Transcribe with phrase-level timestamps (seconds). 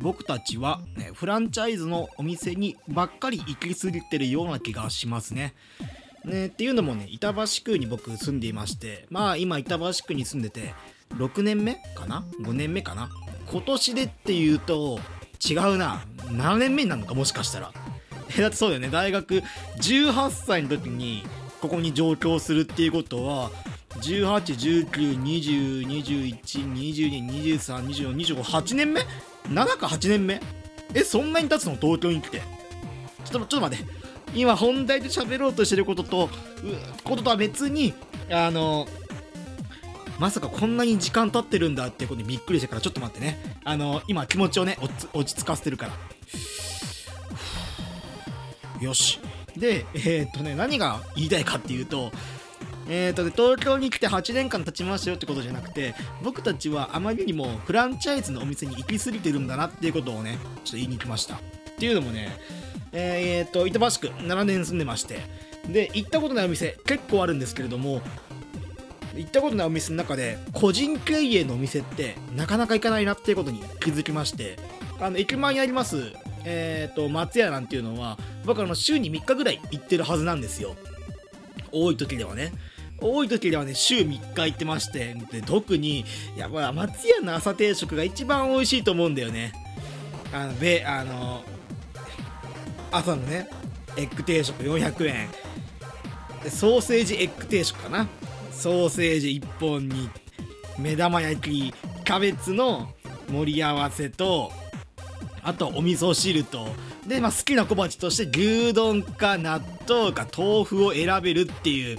[0.00, 5.54] 僕たちは、ね、フランチャイズのお店にばっかり行き過ぎてるような気がしますね。
[6.24, 10.74] ねっていうのもね板橋区に僕住んでいましてまあ今板橋区に住んでて
[11.16, 13.10] 6年目かな？5年目かな？
[13.50, 14.98] 今年でっていうと
[15.48, 16.02] 違うな。
[16.26, 17.72] 7年目になるのかもしかしたら。
[18.38, 18.88] だってそうだよね。
[18.88, 19.42] 大学
[19.78, 21.24] 18歳の時に
[21.60, 23.50] ここに上京するっていうことは
[24.00, 29.02] 18、19、20、21、22、23、24、25、8年目
[29.50, 30.40] ?7 か8年目？
[30.94, 31.76] えそんなに経つの？
[31.76, 32.42] 東京に来て。
[33.24, 34.00] ちょっとちょっと待って。
[34.34, 36.28] 今本題で喋ろうとしてることと
[37.04, 37.94] こととは別に
[38.30, 38.86] あの
[40.20, 43.58] まさかこんなに時間経ってるんだってことにびっくりしたからちょっと待ってね。
[43.64, 44.78] あの今気持ちをね
[45.12, 45.92] 落ち着かせてるから。
[48.80, 49.18] よし。
[49.56, 52.12] でえー、っとね何が言いたいかっていうと
[52.92, 61.36] えーと、東京に来て8年間経ちましたよってことじゃなくて僕たちはあまりにもフランチャイズのお店に行き過ぎてるんだなっていうことをねちょっと言いに来ました。
[61.36, 61.38] っ
[61.78, 62.36] ていうのもね
[62.90, 65.20] えーと板橋区7年住んでまして。
[65.68, 68.00] で行ったことないお店結構あるんですけれども
[69.14, 74.58] 行ったことないお店の中で個人経営のお店ってなかなか行かないなっていうことに気づきまして。
[74.98, 76.12] あの駅前にあります
[76.44, 80.74] えーと松屋なんていうのは僕あの週に3日ぐらい行ってるはずなんですよ。
[81.72, 82.52] 多い時ではね。
[83.00, 86.04] 多い時ではね週3日行ってましてで特に
[86.36, 89.52] やっぱ松屋の朝定食が一番美味しいと思うんだよね。
[90.32, 91.42] あのべあの
[92.92, 93.48] 朝のね
[93.96, 95.28] エッグ定食400円。
[96.42, 98.08] でソーセージエッグ定食かな。
[98.52, 100.10] ソーセージ1本に
[100.78, 102.88] 目玉焼きキャベツの
[103.28, 104.52] 盛り合わせと
[105.42, 106.68] あとお味噌汁と。
[107.06, 111.98] で、まあ、好きな小鉢として牛丼か納豆か豆腐を選べるっていう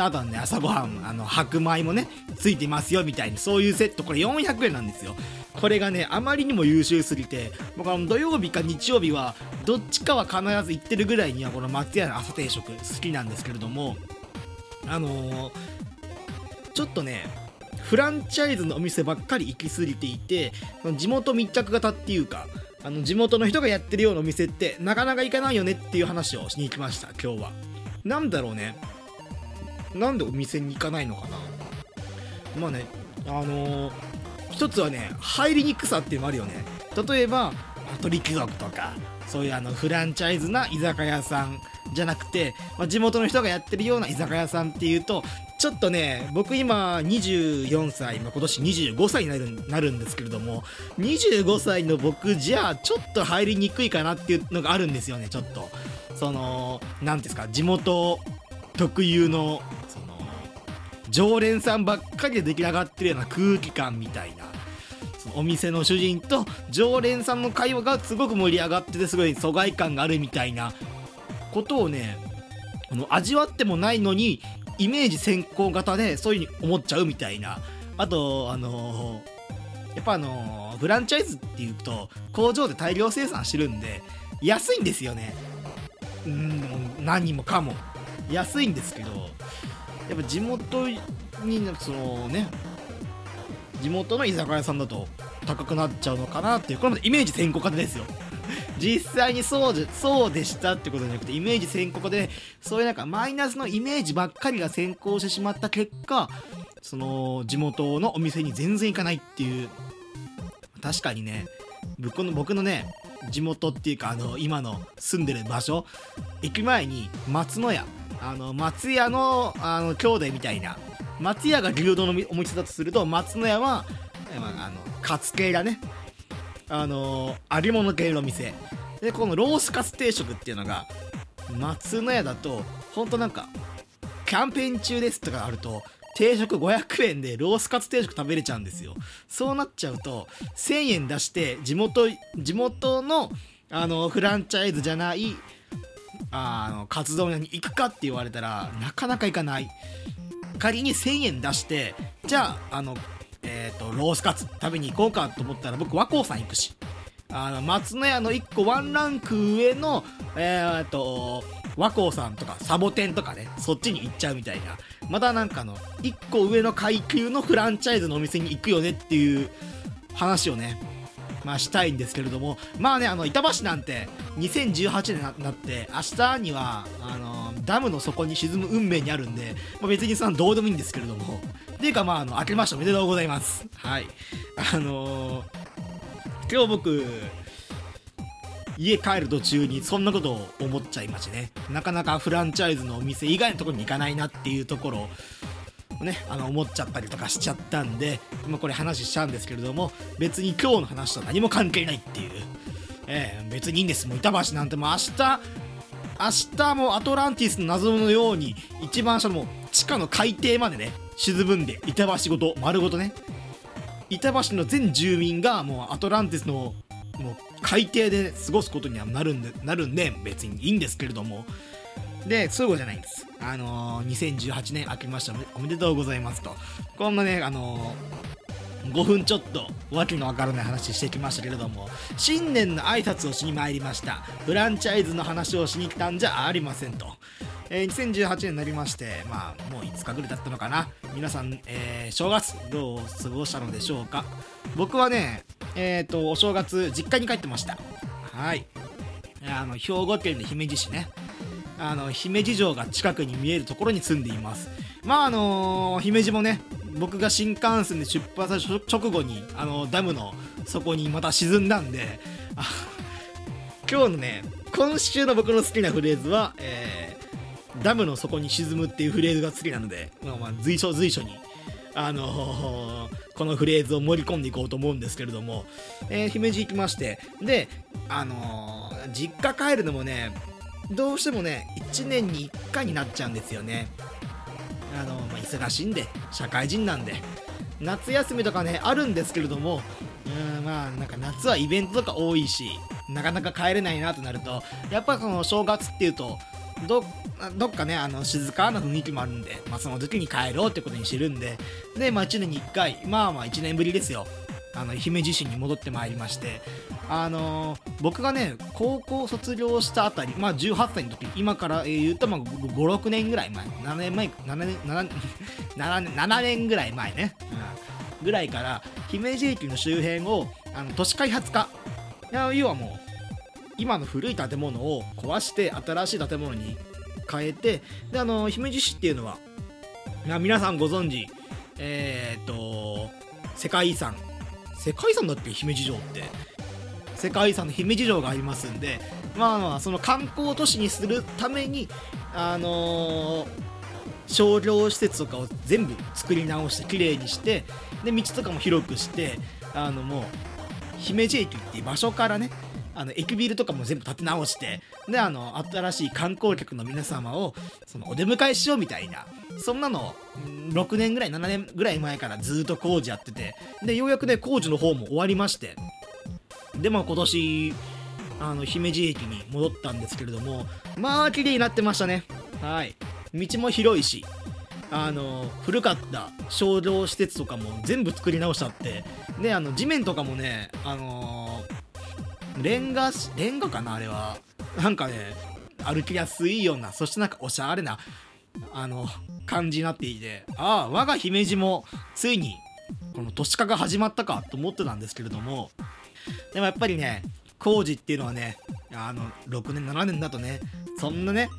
[0.00, 5.14] あとはね朝ごはんあの白米もねついてますよみたいにそういうセットこれ400円なんですよ。
[5.54, 9.34] これがねあまりにも優秀すぎて僕は土曜日か日曜日は
[9.66, 13.96] どっちかは必ず行ってるぐらいにはこの松屋の朝定食好きなんですけれども
[14.88, 15.52] あのー、
[16.72, 17.26] ちょっとね
[17.82, 20.52] フランチャイズのお店ばっかり行き過ぎていて
[20.96, 22.46] 地元密着型っていうか
[22.82, 27.52] あの地元の人がやってるようなお店ってなかなか行かないよねっていう話をしに行きました今日は。
[28.04, 28.76] なんだろうね。
[29.94, 31.36] なんでお店に行かないのかな。
[32.58, 32.86] まあね
[33.26, 33.92] あのー、
[34.50, 36.64] 一つはね入りにくさっていうのもあるよね。
[37.08, 37.52] 例えば
[38.00, 38.92] 鳥貴族とか
[39.26, 41.58] そういうあのフランチャイズな居酒屋さん
[41.94, 45.22] じゃなくて、まあ、地元の人がやってるような居酒屋さんっていうと
[45.58, 50.62] ちょっとね僕今24歳、まあ、今年25歳になるなるんですけれども
[50.98, 55.68] 25歳の僕じゃちょっと入りにくいかなっていうのがあるんですよねちょっと。
[56.14, 58.18] その何ですか地元
[58.76, 60.18] 特有のその
[61.10, 64.44] 常連さんばっかりで出来上がってるような空気感みたいな
[65.18, 70.72] そのお店の主人と常連さんの会話がすごく盛り上がっててすごい疎外感があるみたいな
[71.52, 72.16] ことをね
[72.90, 74.40] あの味わってもないのに
[74.78, 77.58] イメージ先行型でそういう風に思っちゃうみたいな。
[77.98, 84.02] あとあのー、やっぱあのー、フランチャイズっていうと工場で大量生産してるんで
[84.40, 85.34] 安いんですよね。
[86.26, 87.74] うん何もかも。
[88.32, 89.10] 安いんですけど
[90.08, 90.98] やっぱ地元に
[91.78, 92.48] そのね
[93.82, 95.08] 地元の居酒屋さんだと
[95.46, 98.04] 高くなっちゃうのかなっていうこれまでイメージ先行型ですよ。
[98.78, 106.28] 実際にそうじそうでしたってことじゃなくてイメージ先行でそういうなんかマイナスのイメージばっかりが先行してしまった結果
[106.80, 109.68] その地元のお店に全然行かないっていう
[110.80, 111.46] 確かにね
[111.98, 112.92] 僕の僕のね
[113.30, 115.86] 地元っていうかあの今の住んでる場所
[116.42, 117.86] 駅前に松の屋
[118.22, 120.78] あの松屋のあの兄弟みたいな。
[121.20, 123.84] 松屋が牛丼のお店だとすると松の屋は、
[124.40, 125.78] まあ、あのカツ系だね。
[126.68, 128.54] あの揚げ物系の店。
[129.00, 130.86] でこのロースカツ定食っていうのが
[131.50, 132.62] 松の屋だと
[132.94, 133.48] ほんとなんか
[134.26, 135.82] キャンペーン中ですとかあると
[136.14, 138.94] 定食500円でロースカツ定食食べれちゃうんですよ。
[139.28, 143.30] そうなっちゃうと1000円出して地元地元の
[143.70, 145.36] あのフランチャイズじゃない
[146.30, 149.70] あの活動に行くかって言われたらなかなか行かない。
[150.58, 152.96] 仮に1000円出してじゃああの
[153.44, 156.74] えーと、ロースカツ食べに行こうかと思ったら僕和光さん行くし。
[157.34, 160.04] あの松の家の1個ワンランク上の
[160.36, 161.42] えー、と
[161.76, 164.76] 和光さんとかサボテンとかねそっちに行っちゃうみたいな。
[165.08, 169.50] またなんかの1個上の階級のフランチャイズのお店に行くよねっていう
[170.14, 170.78] 話をね
[171.44, 174.08] まあしたいんですけれどもまあねあの板橋なんて
[174.38, 181.40] 2018年になって明日にはあのダムの底に沈む運命にあるんで、まあ、別にそのどうでもいいんですけれども。
[181.72, 183.66] っていうかまああの明けましておめでとうございます。
[183.74, 184.06] はい。
[184.72, 185.44] あのー、
[186.48, 187.04] 今日僕
[188.78, 191.50] 家帰る途中にそんなことを思っちゃいましてね。
[191.70, 195.08] なかなかフランチャイズのお店以外のところに行かないなっていうところ。
[196.04, 202.30] ねあの思っちゃったりとかしちゃったんで今これ話しちゃうんですけれども別に今日の話と何も関係ないっていう、
[203.06, 204.06] えー、別にいいんです。
[204.08, 205.40] もう板橋なんてもう明日
[206.18, 213.12] 明日もアトランティスの謎のように一番下の地下の海底までね沈むんで板橋ごと丸ごとね
[214.10, 216.74] 板橋の全住民がもうアトランティスの
[217.18, 221.44] もう海底で過ごすことにはなるんでなるんで別にいいんですけれども
[222.26, 226.54] でそうじゃないんですあのー、2018年明けましたおめでとうございますと
[226.96, 234.14] こんなねあのー、5分ちょっとわけのわからない話してきましたけれども新年の挨拶をしに参りました
[234.46, 237.06] フランチャイズの話をしに来たんじゃありませんと
[237.74, 240.90] えー、2018年になりまして、まあ、もう5日ぐらい経ったのかな。
[241.14, 244.26] 皆さん、えー、正月、どう過ごしたのでしょうか。
[244.76, 247.78] 僕はね、えっ、ー、と、お正月、実家に帰ってました。
[248.30, 248.66] はい。
[249.46, 251.08] あの、兵庫県の姫路市ね。
[251.84, 254.68] あの、姫路城が近くに見えるところに住んでいます。
[255.04, 256.60] まあ、あの姫路もね、
[256.96, 260.32] 僕が新幹線で出発した直後に、あの、ダムの
[260.64, 262.20] 底にまた沈んだんで、
[263.90, 264.42] 今日のね、
[264.76, 267.12] 今週の僕の好きなフレーズは、えー
[267.82, 271.38] ダムの底に沈むっていうフレーズが好きなので、まあ、まあ随所随所に、
[271.94, 275.64] あのー、このフレーズを盛り込んでいこうと思うんですけれども、
[276.10, 277.68] えー、姫路行きましてで、
[278.08, 280.32] あのー、実家帰るのもね
[280.90, 283.88] どうしてもね1年に1回になっちゃうんですよね。
[285.00, 287.14] あのまあ、忙しいんで社会人なんで
[287.80, 289.80] 夏休みとかねあるんですけれども
[290.26, 292.70] うんまあなんか夏はイベントとか多いし
[293.08, 296.38] なかなか帰れないなとなるとやっぱその正月っていうと
[296.86, 297.04] ど
[297.56, 301.58] どっかねあの静かな雰囲気もあるんで、まあ、その時に帰ろうってことにしてるんで
[301.96, 304.26] で、まあ、1年に1回まあまあ1年ぶりですよ
[304.74, 306.62] あの姫路市に戻ってまいりまして
[307.08, 315.08] あの、僕がね高校卒業したあたりまあ18歳の時今から言うと56年ぐらい前7年前7年 7,
[315.76, 317.34] 7, 年 7年ぐらい前ね、
[318.20, 321.68] うん、ぐらいから姫路駅の周辺をあの都市開発化
[322.54, 323.00] 要はもう
[323.76, 326.76] 今の古い建物を壊して新しい建物に
[327.30, 329.38] 変えてであの姫路市っていうのは
[330.40, 331.26] 皆さんご存知
[331.78, 333.10] えー、っと
[333.56, 334.14] 世界遺産
[334.82, 335.52] 世界遺産だっけ？
[335.52, 336.24] 姫路城って。
[337.14, 338.98] 世界遺産の姫路城がありますんで
[339.38, 341.88] まあまあその観光都市にするために
[342.34, 343.48] あのー、
[344.26, 347.62] 商業施設とかを全部作り直してきれいにして
[348.02, 349.38] で道とかも広くして
[349.72, 350.24] あのもう
[350.98, 352.50] 姫路駅っていう場所からね
[352.94, 357.54] あの駅ビルとかも全部建て直してであの新しい観光客の皆様を
[357.86, 359.26] そのお出迎えしようみたいな
[359.58, 360.14] そんなの
[360.70, 365.76] 6年ぐらい7年ぐらい前からずっと工事やっててでようやくね工事の方も終わりまして
[366.76, 367.72] でまあ今年
[368.40, 370.66] あの姫路駅に戻ったんですけれども
[370.98, 372.24] まあ綺麗になってましたね。
[372.60, 372.96] はい。
[373.34, 374.24] 道も広いし
[374.90, 379.04] あの古かった商業施設とかも全部作り直しちゃって
[379.40, 381.61] であの地面とかもねあの
[382.60, 384.36] レンガレンガかなあれは。
[384.76, 385.34] なんかね
[385.84, 387.98] 歩きやすいようなそしてなんかおしゃれな
[388.72, 389.06] あの
[389.46, 391.84] 感じになっていてああ我が姫路も
[392.14, 392.54] ついに
[393.14, 395.70] この都市化が始まったかと思ってたんですけれども
[396.52, 397.22] でもやっぱりね
[397.58, 398.58] 工事っていうのはね
[398.94, 400.60] あの6年7年だとね
[400.98, 401.50] そんなね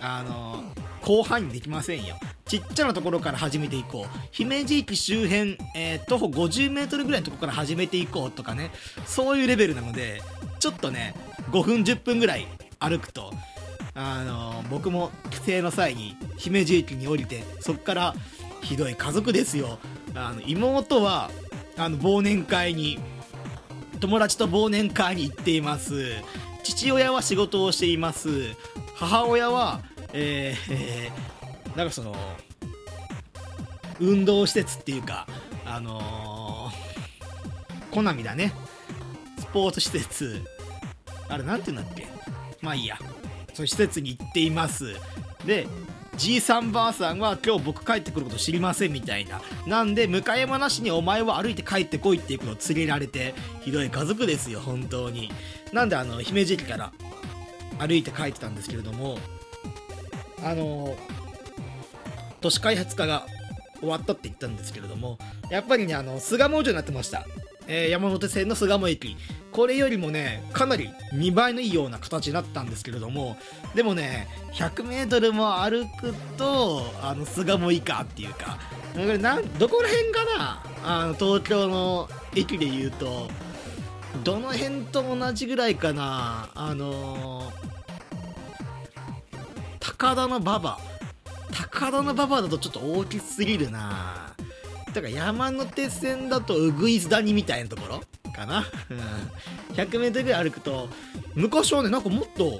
[0.00, 0.62] あの
[1.04, 2.16] 広範囲にできませんよ。
[2.48, 4.18] ちっちゃなところから始めていこう。
[4.30, 8.70] 姫路駅周辺、えー、徒歩 50m ぐらいのところから始めていこうとかね。
[9.04, 10.22] そういうレベルなので
[10.60, 11.14] ちょっとね
[11.50, 12.46] 5分10分ぐらい
[12.78, 13.32] 歩くと
[13.94, 18.14] あのー、僕も帰省の際に姫路駅に降りてそっから
[18.62, 19.78] ひどい家族ですよ。
[20.14, 21.30] あの妹は
[21.76, 22.98] あの忘年会に
[23.98, 26.12] 友達と忘年会に行っています。
[26.62, 28.28] 父親は仕事をしています。
[28.94, 29.80] 母親は
[30.12, 31.35] えー、えー
[31.76, 32.16] なんかその
[34.00, 35.26] 運動施設っていうか
[35.64, 38.52] あのー、コナミだね。
[39.38, 40.42] スポーツ施設。
[41.28, 42.06] あれなんて言うんだっけ？
[42.62, 42.98] まあいいや。
[43.52, 44.94] そういう施設に行っています。
[45.44, 45.66] で
[46.16, 49.42] じいさんばあさんは今日僕帰ってくること知りませんみたいな。
[49.66, 55.30] なんで向かい山なしにお前は歩いて帰ってこいっていうことを告げられてひどい家族ですよ本当に。
[55.72, 56.92] なんであの姫路駅から
[57.78, 59.18] 歩いて帰ってたんですけれども
[60.42, 60.96] あの
[62.46, 63.26] 都市開発化が
[63.80, 65.18] 終わったって言ったんですけれども
[65.50, 67.26] やっぱりねあの巣鴨城になってました、
[67.66, 69.16] えー、山手線の巣鴨駅。
[69.50, 73.36] これよりもねかなり2倍のいいような形になったんですけれども
[73.74, 78.58] でもね 100m も歩くとあの巣鴨以下っていうか
[78.92, 80.62] これなんどこら辺かな？
[80.84, 83.28] あの東京の駅で言うと
[84.22, 86.50] どの辺と同じぐらいかな？
[86.54, 87.52] あのー、
[89.80, 90.78] 高田の馬場。
[91.56, 94.34] 高田馬場だとちょっと大きすぎるな。
[94.92, 98.00] だから山手線だとうぐいす谷みたいなところ？
[98.32, 100.88] かな、うん、100m ぐらい歩くと
[101.34, 102.58] 昔はねなんかもっと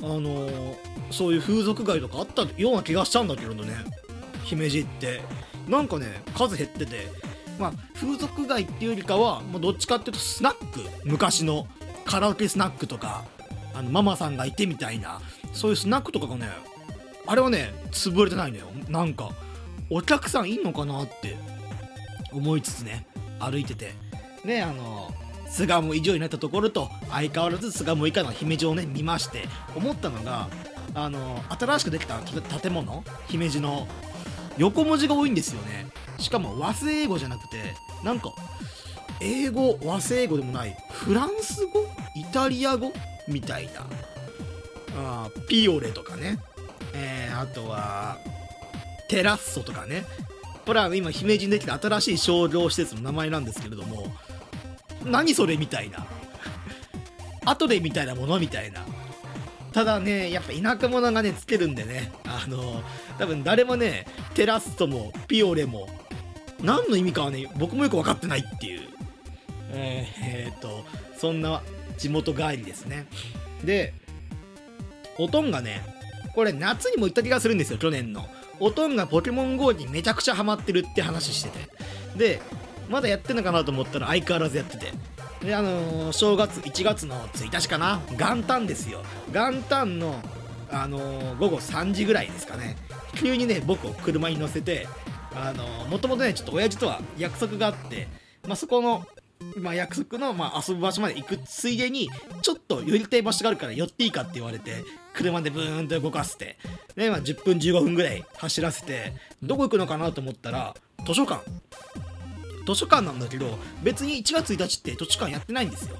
[0.00, 0.76] あのー、
[1.10, 3.72] そういう風俗街とかあったような気がしたんだけどね。
[4.44, 5.20] 姫路って。
[5.66, 7.06] なんかね数減ってて。
[7.58, 10.80] まあ風俗街っていうよりかは、まあ、どっちかっていうとスナック。
[11.04, 11.66] 昔の
[12.04, 13.24] カラオケスナックとか
[13.74, 15.20] あのママさんがいてみたいな。
[15.52, 16.48] そういうスナックとかがね
[17.28, 18.66] あれはね潰れてないのよ。
[18.88, 19.30] なんか
[19.90, 21.36] お客さんいんのかなって
[22.32, 23.06] 思いつつね
[23.38, 23.92] 歩いてて。
[24.44, 25.12] ねあの
[25.50, 30.48] 巣鴨以上になったところと相変わらず巣鴨以下の姫路をね見まして思ったのが
[30.94, 33.88] あの新しくできた建物姫路の
[34.58, 35.86] 横文字が多いんですよね。
[36.18, 37.56] しかも和製英語じゃなくて
[38.04, 38.32] なんか
[39.20, 42.92] 英語和製英語でもないフランス語イタリア語
[43.26, 43.86] みたいな。
[44.96, 46.38] あピオレとかね、
[46.94, 48.18] えー、あとは
[49.08, 50.04] テラッソとかね。
[50.66, 54.06] これは今姫路にできた新しい商業施設の名前なんですけれども
[55.02, 56.06] 何それみたいな。
[57.46, 58.84] 後でみたいなものみたいな。
[59.72, 62.12] ただねやっぱ田舎者がねつけるんでね。
[62.24, 62.82] あの
[63.18, 65.88] 多分誰もねテラストもピオレも
[66.62, 68.82] 何の意味かはね僕もよく分かってないっていう。
[69.70, 70.84] えー、えー、と
[71.16, 71.62] そんな
[71.96, 73.06] 地元帰りですね。
[73.64, 73.94] で
[75.16, 75.97] おとんどがね
[76.34, 78.28] これ夏にも言った気がするんですよ去年の。
[78.60, 81.68] おとんがポケモン GO にめちゃくちゃハマってるって話してて。
[82.16, 82.40] で
[82.88, 84.92] まだやってんのかなと思ったら相変わらずやってて。
[85.42, 89.02] であのー、正月1月の1日かな元旦ですよ。
[89.32, 90.20] 元旦の
[90.70, 92.76] あのー、午後3時ぐらいですかね。
[93.14, 94.86] 急にね僕を車に乗せて
[95.34, 98.08] あのー、もともとねちょっと親父とは約束があって、
[98.46, 99.06] まあ、そこの
[99.56, 102.10] まあ、約束の、まあ、遊ぶ場所まで行くついでに
[102.42, 106.56] ちょっと寄りたい場所があるから寄っていいかって言われて車でブーンと動かせて。
[106.96, 110.74] で、まあ、10分15分ぐらい走らせてどこ行くのかなと思ったら
[111.06, 111.42] 図書館。
[112.66, 115.96] 図書館なんだけど別に1月1日って図書館やってないんですよ。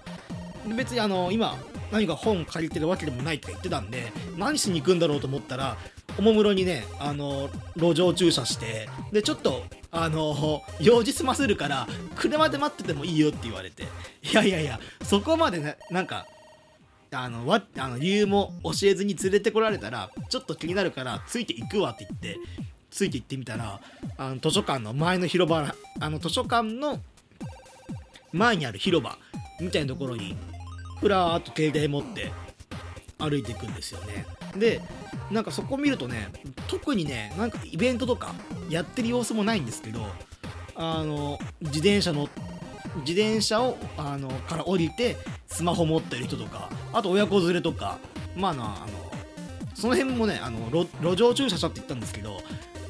[0.76, 1.56] 別にあの今
[1.90, 5.78] 何か本借りてるわけでもないって言ってたんで何しに行くんだろうと思ったら
[6.18, 13.84] おもむろにねあの路上駐車してでちょっとあの用事済ませるから車で待っててもいいよって言われて。
[14.22, 16.26] いやいやいやそこまでねなんか
[17.10, 22.38] あのわあの理由も教えずに連れてこられたらちょっと気になるからついていくわって言って
[22.90, 23.80] ついて行ってみたら
[24.18, 27.00] あの図書館の前の広場あの図書館の
[28.32, 29.16] 前にある広場
[29.60, 30.36] みたいなところに
[31.00, 32.30] ふらーっと携帯持って
[33.18, 34.26] 歩いていくんですよね。
[34.56, 34.80] で
[35.30, 36.28] なんかそこ見るとね
[36.68, 38.32] 特にねなんかイベントとか
[38.70, 40.00] やってる様子もないんですけど
[40.74, 42.28] あの自転車の
[43.00, 47.98] 自転車をあのから降りてスマホ持ってる人とかあと親子連れとか
[48.36, 49.08] まあなあの
[49.74, 52.38] その辺もねあの路上駐車車って言ったんですけど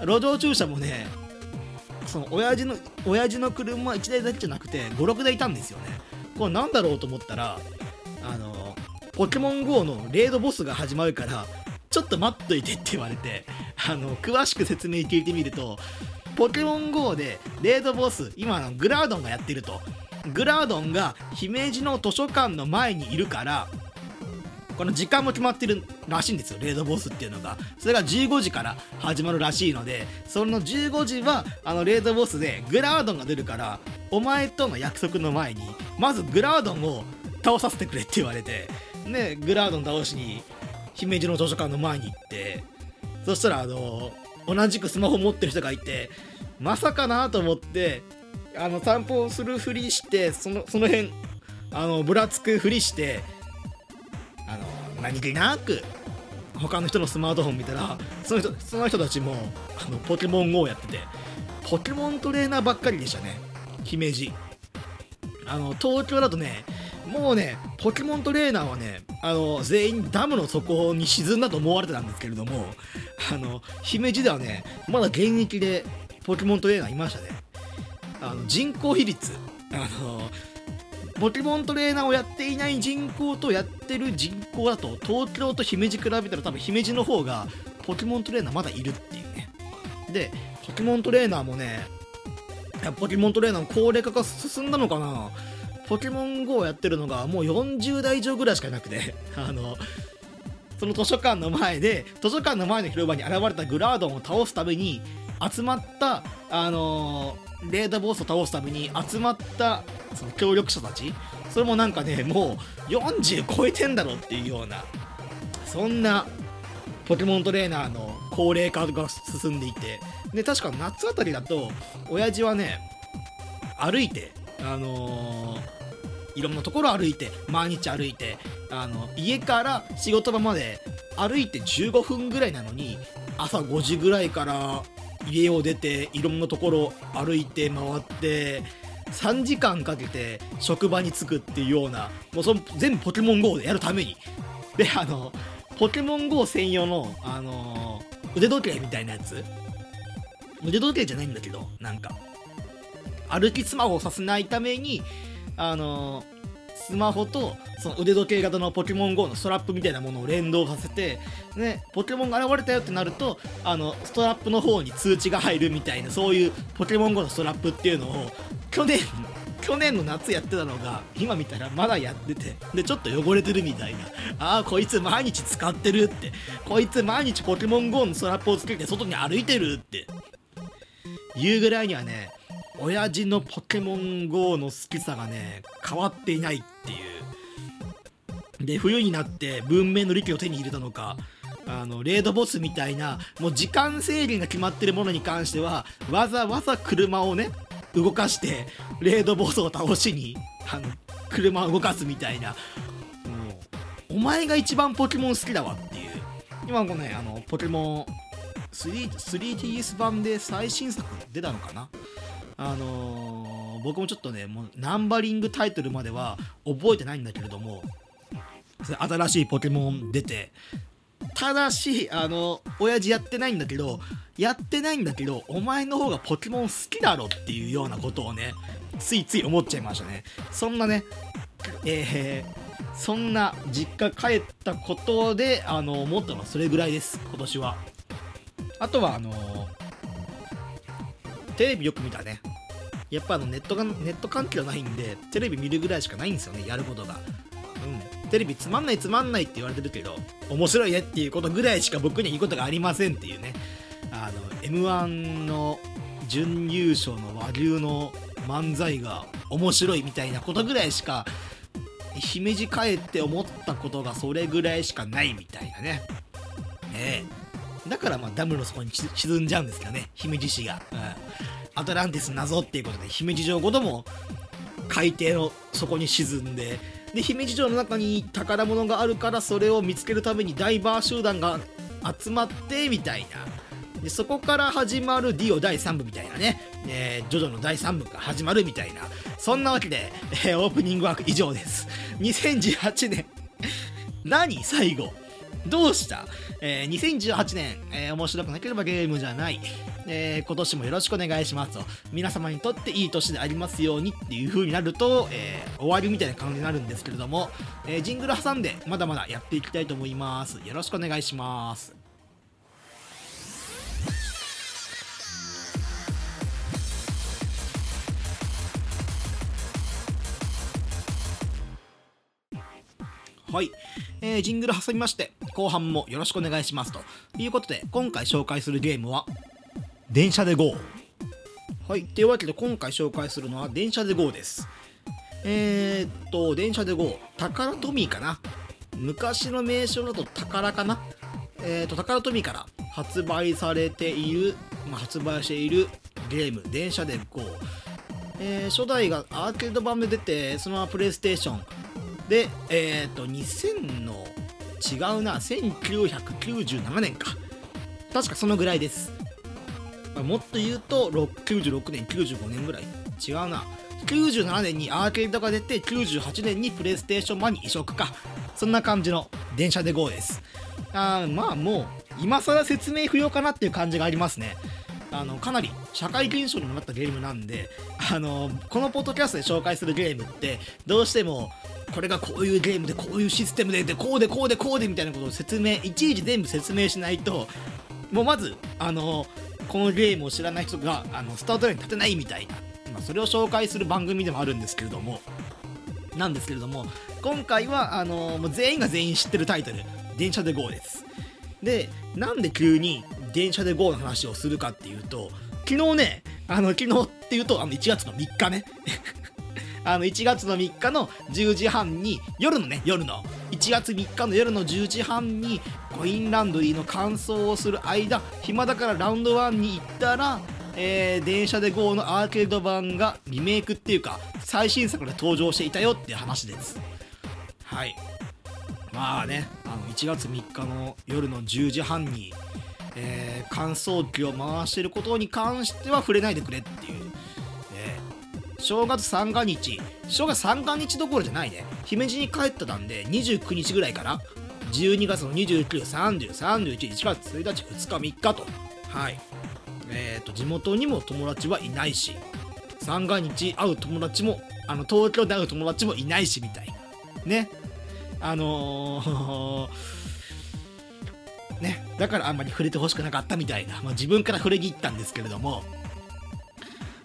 [0.01, 1.07] 路上駐車もね
[2.07, 6.01] その親父の親父の車1台だけじゃなくて56台いたんですよね。
[6.39, 7.59] これなんだろうと思ったら
[8.23, 8.68] あの
[9.19, 11.45] ポケモン GO のレードボスが始まるから
[11.91, 13.45] ちょっと待っといてって言われて
[13.89, 15.77] あの詳しく説明聞いてみると
[16.37, 19.81] ポケモン GO でレードボス今のグラードンがやってると。
[20.35, 23.67] グラードンが姫路の図書館の前にいるから
[24.77, 27.57] この時間も決まってるらしいんですよレードボスっていうのが。
[27.79, 33.81] それが15時から始まるらしいのでその15時はあのレードボスでグラードンが出るから
[34.13, 35.63] お前との約束の前に
[35.99, 37.03] まずグラードンを
[37.43, 38.69] 倒させてくれって言われて
[39.13, 40.43] でグラードン倒しに
[40.95, 42.65] 姫路の図書館の前に行って
[43.25, 44.13] そしたらあの
[44.47, 46.11] 同じくスマホ持ってる人がいて
[46.59, 48.03] まさかなと思って
[48.57, 51.13] あの散歩するふりしてそのその辺
[51.71, 53.21] あのぶらつくふりして
[54.49, 55.83] あの何気なく
[56.55, 59.35] 他の人のスマートフォン見たらその人その人たちも
[59.87, 60.99] あのポケモン GO やってて
[61.69, 63.39] ポケモントレーナーばっかりでしたね
[63.85, 64.33] 姫路。
[65.47, 66.65] あの東京だとね
[67.09, 72.67] もうねポケモントレーナーはねあの全員ダムの底に沈んだと思われてたんですけれども
[73.33, 75.85] あの姫路ではねまだ現役で
[76.25, 77.29] ポケモントレーナーいましたね。
[78.21, 79.33] あの人口比率。
[79.73, 80.23] あの
[81.21, 87.49] ポケモントレーナーをやっていない人口とやってる人口だと東京と姫路比べたら多分姫路の方が
[87.83, 89.49] ポケモントレーナーまだいるっていうね。
[90.13, 90.31] で
[90.67, 91.81] ポケモントレーナーもね
[92.97, 95.31] ポケモントレーナーの高齢化が進んだのかな。
[95.89, 99.77] ポケモン GO をやってるのがもう40代以上ぐらいしかなくて あの
[100.79, 105.01] その図書館の前で図書館の前の広場に現れたグラードンを倒すために
[105.53, 107.37] 集まったあの
[107.71, 109.83] レーダーボスを倒すために集まった
[110.15, 111.13] その協力者たち
[111.51, 114.85] それもなんかねもう40超えてんだろっていうような
[115.67, 116.27] そんな
[117.07, 119.99] ポケモントレーナーの高齢化が進んでいて
[120.35, 121.71] で確か夏あたりだと
[122.11, 122.79] 親父はね
[123.79, 125.78] 歩いてあのー、
[126.39, 128.39] いろんなところ歩いて毎日歩いて
[128.71, 130.79] あの家から仕事場まで
[131.17, 132.99] 歩いて15分ぐらいなのに
[133.37, 134.83] 朝5時ぐらいから
[135.29, 138.63] 家を出ていろんなところ歩いて回って
[139.11, 144.17] 3時間かけて職場に着くっていうようなもうその全部ポケモン GO でやるために。
[144.77, 145.33] であの
[145.77, 148.03] ポケモン GO 専用の、あの、
[148.35, 149.45] 腕時計みたいなやつ。
[150.65, 152.11] 腕時計じゃないんだけどなんか
[153.29, 155.03] 歩きスマホをさせないために
[155.59, 156.25] あの
[156.75, 161.19] スマホとその腕時計型のポケモン GO のストラップみたいなものを連動させて、
[161.57, 168.31] ね、ポケモンが現れたよってなるとあのストラップの方に通知が入るみたいなそういうポケモン GO のストラップっていうのを
[168.71, 169.01] 去年
[169.61, 173.99] 去年の夏やってたのが今見たらまだやっててでちょっと汚れてるみたいな。
[174.39, 176.33] ああこいつ毎日使ってるって
[176.65, 180.07] こいつ毎日ポケモン GO のストラップをつけて外に歩いてるって。
[181.39, 182.31] いうぐらいにはね
[182.81, 186.95] 親父のポケモン GO の好きさがね変わっていないってい
[188.63, 188.67] う。
[188.67, 191.17] で冬になって文明の利器を手に入れたのか
[191.67, 197.51] あのレードボスみたいなもう時間制限が決まってるものに関してはわざわざ車をね
[197.95, 198.67] 動かして
[199.01, 200.37] レードボスを倒しに
[200.73, 200.89] あの
[201.31, 202.51] 車を動かすみたいな。
[202.51, 202.57] も
[204.11, 206.11] うお前が一番ポケモン好きだわっていう。
[206.67, 208.13] 今このねあのポケモン
[208.73, 211.89] 3DS 版で最新作出たのかな？
[212.61, 216.37] あのー、僕もちょっとねもうナンバリングタイトルまでは
[216.67, 217.83] 覚えてないんだけれども
[218.83, 220.51] 新しいポケモン出て
[221.35, 224.01] ただしあの親父やってないんだけど
[224.37, 228.55] やってないんだけどお前の方がポケモン好きだろっていうようなことをね
[228.99, 230.25] ついつい思っちゃいましたね。
[230.51, 231.05] そんなね
[231.85, 237.77] えー、そんな実家帰ったことであの思ったのはそれぐらいです今年は。
[238.81, 239.69] あとはあの
[241.57, 242.41] テレビよく見たね。
[243.11, 247.15] やっぱあのネットがネット環境ないんでテレビ見るぐらいしかないんですよねやることが。
[247.15, 248.29] うん。
[248.31, 250.17] テレビつまんないつまんないって言われてるけど
[250.51, 253.55] 面白いねっていうことぐらいしか僕には言うことがありませんっていうね。
[254.11, 255.07] あの m 1
[255.47, 255.79] の
[256.29, 258.13] 準優勝の和牛の
[258.47, 261.25] 漫才が面白いみたいなことぐらいしか
[262.15, 266.03] 姫路帰って思ったことがそれぐらいしかないみたいなね。
[266.93, 267.25] ね
[267.87, 267.89] え。
[267.89, 270.99] だからまあダムの底に沈んじゃうんですけどね姫路市が、うん、
[271.79, 274.05] アトランティス謎っていうことで姫路城ごとも
[274.89, 276.81] 海底の底に沈んで
[277.15, 281.61] で姫路城の中に宝物があるからそれを見つけるためにダイバー集団が
[282.19, 283.29] 集まってみたいな。
[284.03, 289.03] でそこから始まるディオ第3部みたいなね、えー、ジョジョの第3部が始まるみたいな。
[289.39, 290.13] そんなわけで、
[290.47, 291.89] えー、オープニングワーク以上です。
[292.21, 293.27] 2018年。
[294.25, 295.13] 何最後？
[295.67, 296.27] どうした？
[296.61, 299.61] えー、2018年、えー、面白くなければゲームじゃない、
[300.07, 307.51] えー、今年もよろしくお願いしますと、皆様にとっていい年でありますようにっていう風になると、えー、終わりみたいな感じになるんですけれども、
[307.87, 310.61] えジングル挟んでまだまだやっていきたいと思います。
[310.65, 311.98] よろしくお願いします。
[323.51, 323.71] はい、
[324.21, 327.01] えー、ジングル挟みまして後半もよろしくお願いしますと。
[327.39, 329.25] いうことで今回紹介するゲームは
[330.11, 330.75] 電車で GO
[331.89, 332.05] はい。
[332.05, 334.69] というわけで今回紹介するのは電車で GO です。
[335.45, 338.39] えー、っと電車で GO 宝トミーかな？
[338.99, 341.01] 昔の名称だと宝かな？
[341.63, 344.57] えー、っと宝トミーから発売されている、
[344.91, 345.89] まあ、発売している
[346.29, 346.63] ゲーム。
[346.71, 347.41] 電車で GO
[348.41, 351.63] えー、初代がアーケード版で出てそのままプレイステーション。
[352.29, 354.27] で、えっ、ー、と、2000の、
[354.81, 357.37] 違うな、1997年か。
[358.13, 359.13] 確かそのぐらいです。
[360.23, 362.83] もっと言うと、96年、95年ぐらい。
[363.27, 363.65] 違うな。
[364.07, 368.13] 97年にアーケードが出て、98年にプレイステーション版に移植か。
[368.55, 370.43] そんな感じの電車で GO です。
[370.93, 371.87] あまあもう、
[372.21, 374.57] 今更説明不要かなっていう感じがありますね。
[375.11, 377.69] あのかなり社会現象にもなったゲームなんで
[378.13, 381.51] あのこのポッドキャストで紹介するゲームってどうしても
[381.95, 387.49] これがこういうゲームでこういうシステムででこうでこうでこうでみたいなことを説明いちいち全部説明しないと
[388.13, 389.27] もうまずあの
[389.69, 392.55] このゲームを知らない人があのスタートラインに立てないみたいな、
[392.93, 395.21] まあ、それを紹介する番組でもあるんですけれども
[396.17, 396.87] なんですけれども
[397.23, 399.79] 今回はあのもう全員が全員知ってるタイトル
[400.19, 401.05] 「電車で GO」です。
[401.63, 405.31] でなんで急に電車で GO の話をするかっていうと
[405.67, 408.65] 昨日ねあの昨日っていうとあの1月の3日ね。
[409.85, 413.25] あの1月の3日の10時半に夜のね夜の。
[413.53, 415.61] 1月3日の夜の10時半に
[415.97, 420.41] コインランドリーの乾燥をする間暇だからラウンド1に行ったら
[420.81, 426.79] えー、電車で GO のアーケード版がリメイクっていうか最新作で登場していたよっていう話です。
[427.65, 427.97] はい。
[428.93, 432.33] まあねあの1月3日の夜の10時半に、
[432.97, 437.13] えー、乾燥機を回してることに関しては触れないでくれっていう、
[437.77, 439.81] えー、正月三が日。
[440.09, 441.65] 正月三が日どころじゃないね。
[441.85, 444.21] 姫路に帰ってたんで29日ぐらいから
[444.73, 448.47] 12月の293031 1月1日2日3日と。
[448.89, 449.19] はい。
[449.91, 452.15] えーと、地元にも友達はいないし
[452.81, 456.75] 三が日会う友達もあの東京で会う友達もいないしみたいな。
[457.25, 457.51] ね。
[458.21, 459.98] あのー
[461.99, 465.65] だからあんまり触れてほしくなかったみたいな、まあ、自分から触れに行ったんですけれども、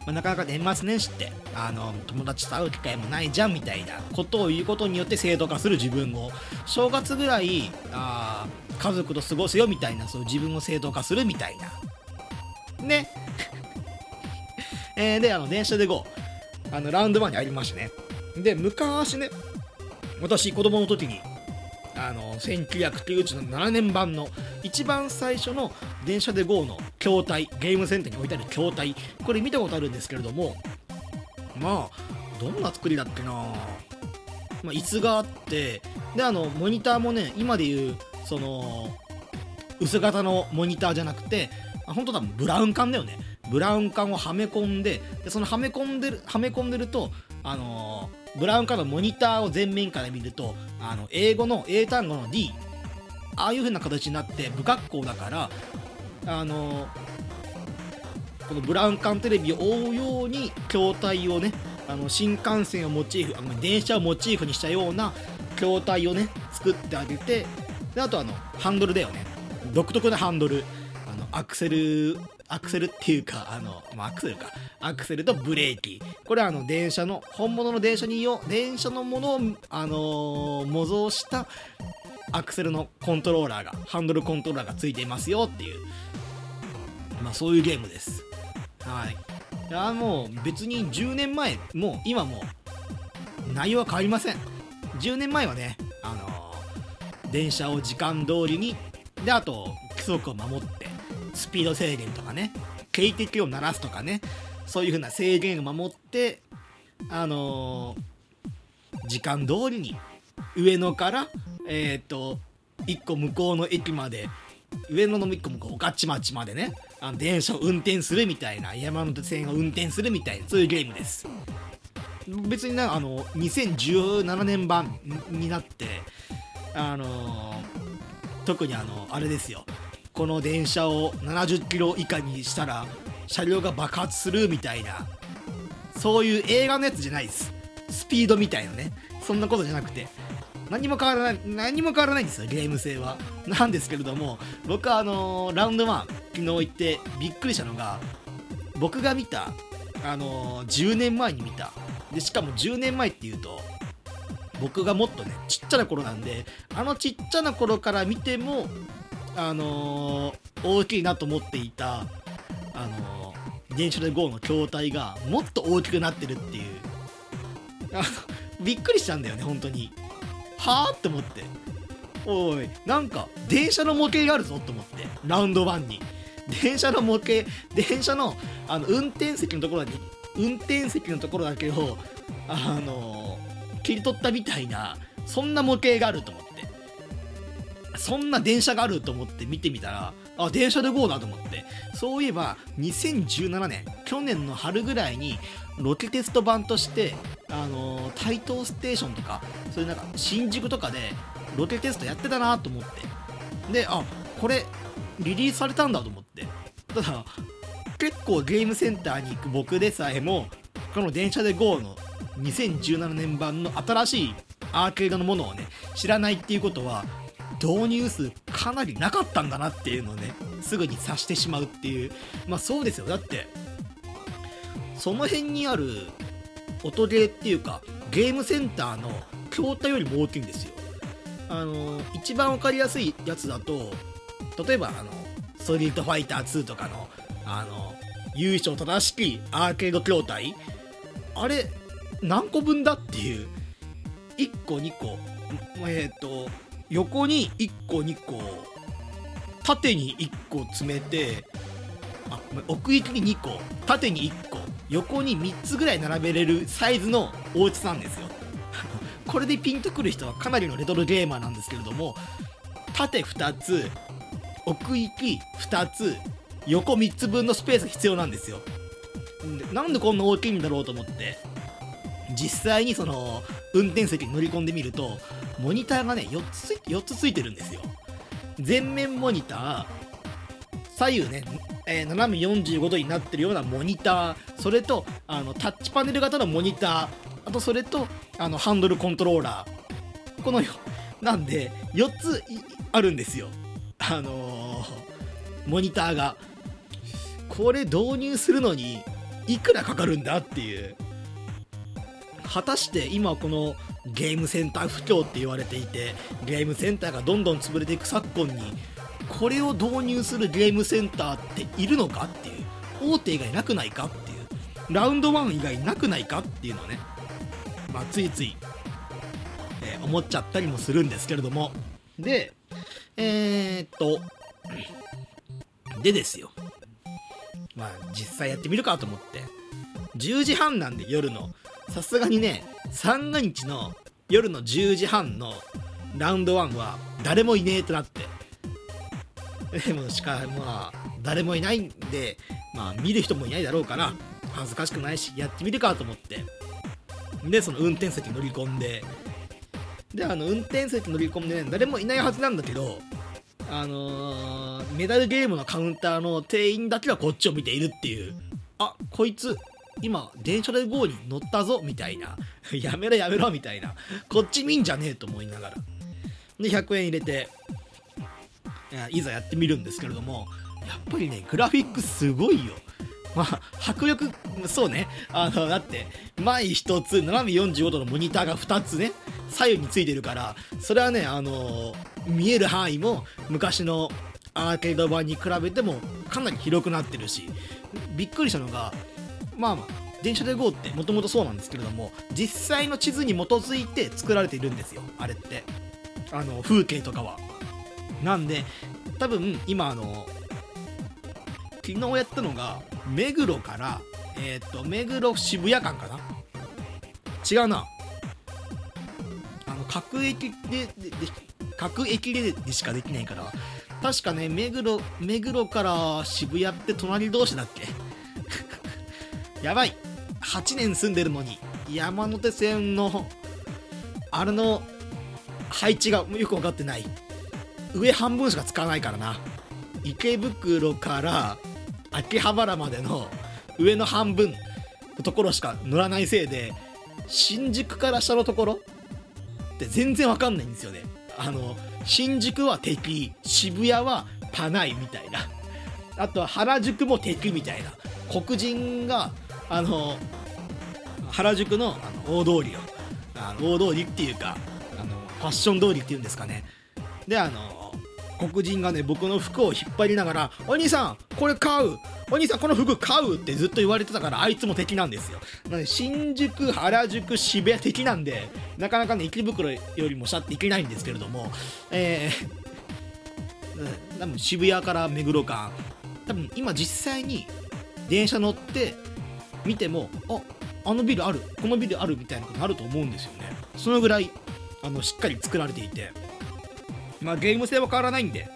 [0.05, 6.31] まあ、なかなか年末年始ってあの友達と会う機会もないじゃんみたいなことを言うことによって正当化する自分を。
[6.65, 8.47] 正月ぐらいあ
[8.79, 12.85] 家族と過ごすよみたいなそういう自分を正当化するみたいな。
[12.85, 13.09] ね。
[14.95, 16.05] えー、で、あの、電車で GO、
[16.71, 17.91] あの、ラウンド1に入りましてね。
[18.37, 19.29] で、昔ね、
[20.21, 21.19] 私、子供の時に、
[21.95, 24.27] あの、1997年版の
[24.63, 25.71] 一番最初の
[26.05, 30.55] 電車で GO の筐体、ゲームセンターに置いてある筐体、これ見たことあるんですけれども、
[31.59, 33.31] まあ、どんな作りだっけな。
[33.31, 35.81] まあ、椅子があって、
[36.15, 38.97] で、あの、モニターもね、今でいう、その、
[39.79, 41.49] 薄型のモニターじゃなくて、
[41.85, 43.17] 本当多分ブラウン管だよね。
[43.49, 47.11] ブラウン管をはめ込んででそのはめ込んでるはめ込んでると
[47.43, 52.51] あのー、ブラウン管のモニターを前面から見るとあの英語の英単語の D
[53.35, 55.49] ああいう風な形になって不格好だから
[56.25, 61.51] あのー、このブラウン管テレビを覆うように筐体をね
[61.87, 65.13] あの新幹線をモチーフあの電車をモチーフにしたような
[65.55, 67.45] 筐体をね作ってあげて
[67.93, 69.25] であとあのハンドルだよね。
[69.71, 70.63] 独特なハンドル。
[71.11, 72.17] あのアクセル
[72.53, 74.45] アクセルっていうかあの、まあ、アクセルか。
[74.79, 75.99] アクセルとブレーキ。
[76.23, 79.39] これはあの電車の本物の電車によ電車のものを、
[79.69, 81.47] あのー、模造した
[82.31, 85.79] アクセルのコントローラーがハンドルコントローラーがついていますよっていう。
[87.23, 88.23] まあそういうゲームです。
[88.81, 89.17] はい。
[89.69, 92.43] いやもう別に10年前もう今も
[93.49, 94.35] う内容は変わりません。
[94.99, 98.75] 10年前はねあのー、電車を時間通りに
[99.25, 100.87] であと規則を守って。
[101.33, 102.51] スピード制限とかね。
[102.91, 104.21] 警笛を鳴らすとかね。
[104.65, 106.41] そういう風な制限を守って
[107.09, 109.97] あのー、時間通りに
[110.55, 111.27] 上野から
[111.67, 112.39] えっ、と
[112.85, 114.29] 1個向こうの駅まで
[114.89, 116.73] 上野の1個向こう御徒町までね。
[117.01, 121.27] あの電車を運転するみたいな山手線を運転するみたいなそういうゲームです。
[122.47, 125.85] 別になあの2017年版になって
[126.73, 129.65] あのー、特にあのあれですよ。
[130.13, 132.85] この電車を70キロ以下にしたら
[133.25, 135.07] 車両が爆発するみたいな
[135.97, 137.53] そういう映画のやつじゃないです。
[137.89, 138.91] スピードみたいなね。
[139.21, 140.07] そんなことじゃなくて。
[140.69, 143.17] 何も変わらない何も変わらないんですよゲーム性は。
[143.47, 147.99] なんですけれども僕はあのー、ラウンド1昨日行ってびっくりしたのが
[148.79, 149.53] 僕が見た
[150.03, 151.71] あのー、10年前に見た。
[152.11, 153.61] でしかも10年前っていうと
[154.61, 156.45] 僕がもっとねちっちゃな頃なんで
[156.75, 158.67] あのちっちゃな頃から見ても
[159.35, 162.05] あのー、大きいなと思っていた、
[162.73, 166.63] あのー、電車で GO の筐体がもっと大きくなってるっていう。
[168.61, 169.91] びっくりしたんだよね本当に。
[170.57, 171.43] はあって思って。
[172.25, 175.07] おいなんか電車の模型があるぞと思って。
[175.25, 175.99] ラウンド1に。
[176.61, 178.35] 電車の模型電車の
[178.67, 179.97] あの運転席のところだけ
[180.35, 181.97] 運転席のところだけを
[182.47, 186.31] あのー、切り取ったみたいなそんな模型があると。
[186.31, 186.42] 思って
[187.95, 191.65] そんな電車があると思って見てみたら、あ、電車で GO だと思って。
[191.93, 195.37] そういえば、2017年、去年の春ぐらいに、
[195.77, 197.15] ロケテスト版として、
[197.49, 200.99] あのー、台東ステーションとか、そういうなんか、新宿とかで、
[201.57, 203.71] ロケテストやってたなと思って。
[203.71, 204.03] で、あ、
[204.39, 204.65] これ、
[205.19, 206.47] リリースされたんだと思って。
[206.87, 207.25] ただ、
[207.97, 210.47] 結構ゲームセンターに行く僕でさえも、
[210.93, 211.95] この電車で GO の
[212.39, 214.35] 2017年版の新しい
[214.71, 217.05] アーケードのものをね、知らないっていうことは、
[217.63, 222.11] 導入数かなりなかったんだなっていうのをねすぐに察してしまうっていう。
[222.47, 223.05] まあそうですよ。
[223.05, 223.47] だって
[224.97, 226.07] その辺にある
[226.83, 229.09] 音ゲーっていうかゲームセンターの
[229.49, 230.73] 筐体よりも大きいんですよ。
[231.49, 233.91] あの一番分かりやすいやつだと
[234.65, 235.11] 例えばあの
[235.57, 237.07] ストリートファイター2とかの
[237.45, 237.93] あの
[238.35, 240.53] 優勝正しきアーケード筐体。
[241.35, 241.69] あれ
[242.21, 243.47] 何個分だっていう。
[244.37, 245.17] 1個2個。
[245.87, 246.49] えっ、ー、と
[246.93, 248.39] 横に1個2個
[249.63, 251.43] 縦に1個詰めて
[252.29, 258.27] あ奥行きに2個縦に1個横に3つぐらい並べれるサイズのお家なんですよ。
[259.25, 262.15] これでピンとくる人はかなりのレトロゲーマーなんですけれども
[262.93, 263.89] 縦2つ
[264.67, 266.15] 奥行き2つ
[266.67, 268.59] 横3つ分のスペース必要なんですよ。
[269.71, 271.39] なんでこんな大きいんだろうと思って
[272.35, 273.41] 実際にその
[273.73, 275.17] 運転席に乗り込んでみると
[275.59, 277.81] モニターがね4つ ,4 つついてるんですよ。
[278.65, 279.85] 前面モニター
[280.95, 281.43] 左右ね、
[281.87, 287.07] えー、斜め45度になってるようなモニターそれとあのタッチパネル型のモニター
[287.45, 290.43] あとそれとあのハンドルコントローラー。
[290.43, 290.71] このよ
[291.21, 292.43] なんで4つ
[292.91, 293.47] あるんですよ。
[293.99, 296.35] あのー、モニターが。
[297.49, 299.03] これ導入するのに
[299.45, 300.95] いくらかかるんだっていう。
[302.53, 306.13] 果たして今このゲームセンター不況って言われていて
[306.45, 308.77] ゲームセンターがどんどん潰れていく昨今に
[309.27, 312.51] これを導入するゲームセンターっているのかってい
[313.09, 316.99] う大手以外なくないかっていうラウンド1以外なくないかっていうのをね、
[317.91, 318.55] まあ、ついつい、
[319.81, 321.71] えー、思っちゃったりもするんですけれども。
[322.19, 322.53] で
[323.17, 324.21] えー、っと
[326.03, 326.51] でですよ。
[327.75, 329.41] まあ実際やってみるかと思って。
[330.17, 331.49] 10時半なんで夜の。
[331.89, 333.93] さすがにね三が日の
[334.29, 335.53] 夜の10時半の
[336.17, 338.21] ラウンド1は誰もいねえとなって。
[339.87, 340.93] でもしかまあ
[341.23, 342.37] 誰もいないんで
[342.75, 344.13] まあ見る人もいないだろうから
[344.53, 346.45] 恥ずかしくないしやってみるかと思って。
[347.49, 349.03] でその運転席乗り込んで。
[350.13, 352.99] であの運転席乗り込んでね誰もいないはずなんだけど
[353.71, 358.35] あのー、メダルゲームのカウンターの店員だけはこっちを見ているっていう。
[358.77, 359.57] あこいつ
[360.03, 362.37] 今電車で GO に乗ったぞみたいな。
[362.73, 363.95] やめろやめろみたいな。
[364.27, 365.75] こっち見んじゃねえと思いながら。
[366.59, 367.49] で100円入れて
[369.09, 370.45] いざやってみるんですけれども
[370.87, 372.73] やっぱりねグラフィックすごいよ。
[373.33, 374.29] まあ迫力
[374.67, 375.07] そうね。
[375.31, 376.05] あのだって
[376.41, 379.13] 前1つ斜め45度のモニターが2つね
[379.49, 381.93] 左右についてるからそれはねあの
[382.27, 384.11] 見える範囲も昔の
[384.53, 385.95] アーケード版に比べても
[386.29, 387.49] かなり広くなってるし
[388.15, 388.93] びっくりしたのが
[389.57, 389.87] まあまあ
[390.21, 395.63] 電車で GO ってもともとそうなんですけれども実際の地図に基づいて作られているんですよあれって。
[396.31, 397.37] あの風景とかは。
[398.23, 398.63] なんで
[399.19, 400.25] 多分今あの
[401.85, 404.01] 昨日やったのが目黒から
[404.37, 406.19] えっ、と目黒渋谷間かな？
[407.49, 407.85] 違うな。
[409.67, 411.11] あの各駅でで
[411.77, 413.51] 各駅ででしかできないから。
[414.01, 417.83] 確かね目黒目黒から渋谷って隣同士だっけ？
[419.63, 419.95] やばい。
[420.41, 421.57] 8年住んでるのに
[421.89, 423.25] 山手線の
[424.29, 424.83] あれの
[425.69, 427.05] 配置がよく分かってない。
[427.95, 429.39] 上半分しか使わないからな。
[430.03, 431.57] 池袋から
[432.11, 433.27] 秋葉原までの
[433.79, 434.53] 上の半分
[435.17, 436.73] のところしか乗らないせいで
[437.27, 438.79] 新宿から下のところ
[439.75, 441.03] って全然わかんないんですよね。
[441.37, 445.39] あの新宿は敵渋谷はパナイみたいな。
[446.17, 447.93] あとは原宿も敵みたいな。
[448.29, 449.31] 黒人が
[449.73, 450.17] あの
[451.31, 452.79] 原宿のあの大通りを
[453.35, 454.55] あの大通りっていうか
[454.99, 456.63] あのファッション通りっていうんですかね。
[457.27, 457.91] であの
[458.37, 461.97] 黒人がね僕の服を引っ張りながら「お兄さんこれ買う。
[462.29, 465.39] お兄さんこの服買う!」ってずっと言われてたからあいつも敵なんですよ。
[465.65, 471.51] なので新宿原宿渋谷敵なんでなかなかね池袋よりも下っていけないんですけれども
[471.89, 475.71] えー、多分渋谷から目黒間。
[476.27, 477.47] 多分今実際に
[478.07, 478.93] 電車乗って
[479.65, 480.41] 見てもあ
[480.85, 483.49] あのビルあるこのビルあるみたいなことあると思うんですよね。
[483.77, 484.29] そのぐらい
[484.81, 486.11] あのしっかり作られていて。
[487.23, 488.47] まあゲーム性は変わらないんで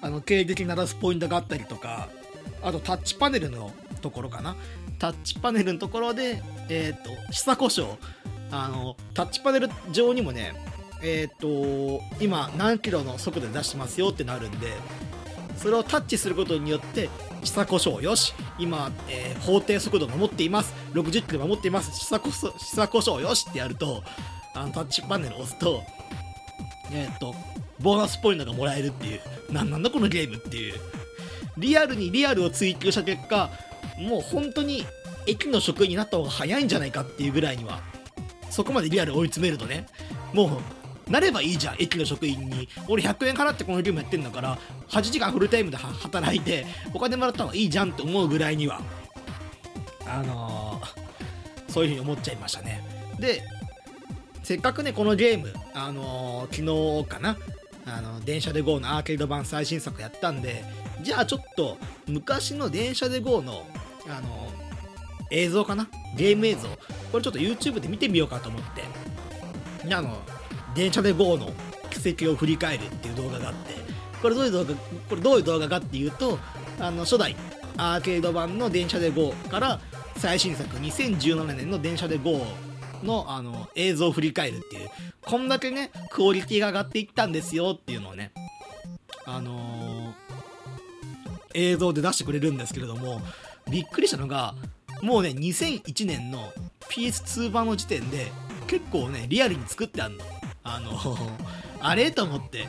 [0.00, 2.08] あの経歴鳴らすポイントがあったりとか
[2.62, 4.56] あとタッチパネルのところかな。
[4.98, 7.94] タッチパネルのところでえっ、ー、と下故障
[8.50, 10.54] あのタッチパネル上にもね
[11.02, 14.72] えっ、ー、と今何キロの速度で出してますよってなるんで
[15.56, 17.08] それをタッチすることによって
[17.44, 18.34] 下故障よし。
[18.58, 20.74] 今、えー、法定速度守っています。
[20.92, 22.04] 60キロ守っています。
[22.04, 24.02] 下故下故障よしってやると
[24.54, 25.82] あのタッチパネルを押すと
[26.90, 27.34] えっ、と
[27.80, 29.20] ボーナスポイントがもらえるっていう。
[29.50, 30.74] 何なんだこのゲームっていう。
[31.58, 33.50] リアルにリアルを追求した結果
[33.98, 34.84] もう本当に
[35.26, 37.80] 駅の職員になった方が早いんじゃないかっていうぐらいには
[38.50, 39.86] そこまでリアル追い詰めるとね
[40.32, 40.48] もう
[41.08, 42.68] なればいいじゃん駅の職員に。
[42.88, 48.80] 俺100円払ってこのゲームやってんだから8時間フルタイムで働いてお金もらった方がいいじゃんって思うぐらいには。
[50.06, 50.80] あの
[51.68, 52.82] そういうふうに思っちゃいましたね。
[53.18, 53.42] で
[54.42, 57.36] せっかくねこのゲームあのー、昨日かな
[57.84, 60.64] あの電車で GO のアーケード版最新作やったんで
[61.02, 63.66] じゃあちょっと昔の電車で GO の
[64.08, 64.48] あの
[65.30, 65.88] 映像かな？
[66.16, 66.68] ゲーム映像。
[67.12, 68.82] これちょっと YouTube で見てみようかと思って。
[69.94, 70.18] あの
[70.78, 71.50] 電車で GO の
[71.90, 73.74] 奇跡を振り返るっていう動画があって
[74.22, 74.74] これどういう動画
[75.08, 76.38] これどういう動画かっていうと
[76.78, 77.34] あの初代
[77.76, 79.80] アーケード版の電車で GO から
[80.18, 82.46] 最新作2017年の電車で GO
[83.02, 84.88] のあの映像を振り返るっていう
[85.20, 88.30] こんだけねクオリティが上がっていったんですよっていうのをね
[89.24, 90.14] あのー、
[91.54, 93.20] 映像で出してくれるんですけれども
[93.68, 94.54] びっくりしたのが
[95.02, 98.30] もうね2001年の PS2 版の時点で
[98.68, 100.37] 結構ねリアルに作ってあんの。
[100.76, 100.92] あの
[101.80, 102.10] あれ？
[102.10, 102.66] と思って。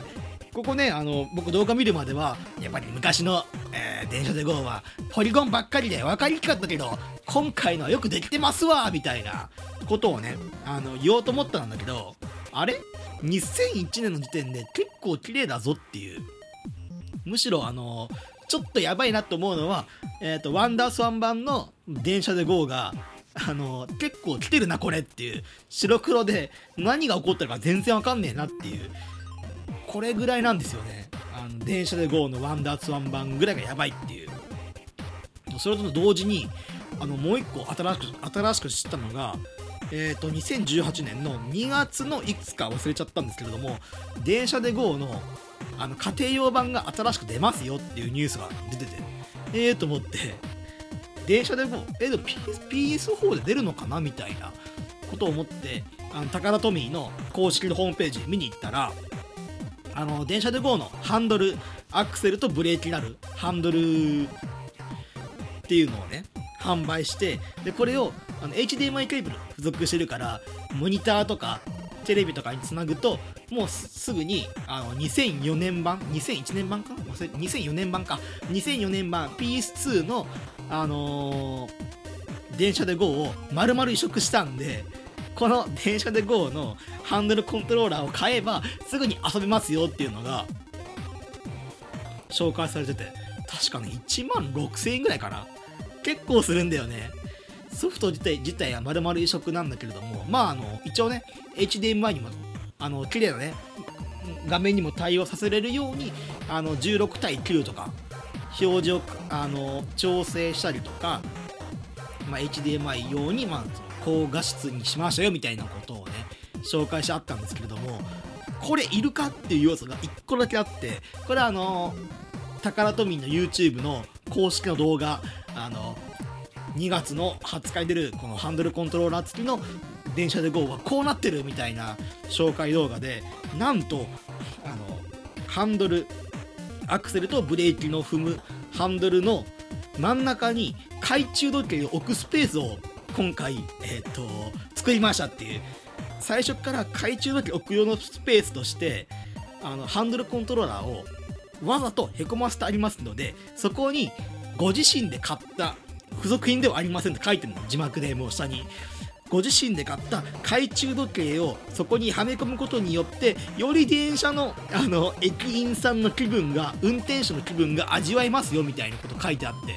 [0.52, 9.48] ここねあの僕動画見るまではやっぱり昔の、えー、電車で GO はポリゴンばっかりで分かりにくかったけど今回のはよくできてますわみたいな
[9.86, 10.36] ことをね
[10.66, 12.16] あの言おうと思ったんだけど
[12.50, 12.80] あれ
[13.22, 16.20] ？2001年の時点で結構綺麗だぞっていう。
[17.24, 18.08] むしろあの
[18.48, 19.84] ちょっとやばいなと思うのは、
[20.20, 22.92] えーと、ワンダースワン版の電車で GO が
[23.48, 25.42] あの結構来てるなこれっていう。
[25.68, 28.90] 白黒で何が起こったのか全然わかんねえなっていう。
[29.86, 31.08] これぐらいなんですよね。
[31.34, 34.28] あの電車で GO のワンダーツワン版ぐらいがやばいっていう。
[35.58, 36.48] それと同時に
[37.00, 39.36] あのもう一個新しく新しく知ったのが
[39.92, 43.76] えーと、2018年の2月のいくつか忘れちゃったんですけれども
[44.22, 45.20] 電車で GO の
[45.78, 48.92] あの家庭用版が新しく出ますよっていうニュースが出てて
[49.54, 50.34] ええー、と思って
[51.30, 54.52] 電車で GO えー、PS, PS4 で出るのかなみたいな
[55.08, 58.90] ことを思ってあのタカラトミーの公式のホームページ見に行ったら
[59.94, 61.56] あの電車で GO のハンドル
[61.92, 64.26] アクセルとブレーキになるハンドルっ
[65.68, 66.24] ていうのをね
[66.58, 68.12] 販売してでこれを
[68.42, 70.40] あの HDMI ケーブル付属してるから
[70.74, 71.60] モニターとか
[72.06, 78.18] テレビとかにつなぐともうすぐにあの2004年版2001年版か？2004年版か。
[78.50, 80.26] 2004年版 PS2 の
[80.70, 84.84] あのー、電車で GO を丸々移植したんで
[85.34, 90.46] この電車で GO のハンドルコントローラーを買えばすぐに遊べますよっていうのが
[92.28, 93.12] 紹介されてて
[93.48, 95.46] 確かね1万6000円ぐらいかな。
[96.02, 97.10] 結構するんだよね。
[97.72, 101.22] ソフト自体自体は丸々移植なんだけれどもまああの一応ね
[101.56, 102.28] HDMI にも
[102.78, 103.54] あの綺麗なね
[104.48, 106.12] 画面にも対応させれるように
[106.48, 107.90] あの16対9とか
[108.60, 111.20] 表示をあの調整したりとか、
[112.28, 113.64] まあ、HDMI 用に、まあ、
[114.04, 116.12] 高画質にしましたよみたいなことをね
[116.70, 118.00] 紹介してあったんですけれども
[118.60, 121.94] これいるかっていう要素が1個だけあってこれはあの
[122.62, 125.22] タカラトミンの YouTube の公式の動画
[125.56, 125.96] あの
[126.76, 129.60] 2月の20日に出るこのハンドルコントローラー付きの
[130.14, 131.96] 電車で GO はこうなってるみたいな
[132.28, 133.22] 紹介動画で
[133.58, 134.06] なんと
[134.64, 134.98] あの
[135.46, 136.06] ハンドル
[136.90, 138.40] アクセルとブレーキの踏む
[138.72, 139.44] ハンドルの
[139.98, 142.78] 真ん中に懐中時計を置くスペースを
[143.16, 144.22] 今回、えーと、
[144.74, 145.60] 作りましたっていう。
[146.20, 149.08] 最初から懐中時計置く用のスペースとして
[149.62, 151.04] あのハンドルコントローラーを
[151.64, 154.10] わざとへこませてありますのでそこに
[154.56, 155.76] ご自身で買った
[156.16, 157.60] 付属品ではありませんって書いてるの。
[157.68, 158.64] 字幕でもう下に。
[159.30, 169.76] ご自身で買った懐中時計をそこにはめ込むことによってより電車のあの駅員さんの気分が運転手の気分が味わえますよみたいなこと書いてあって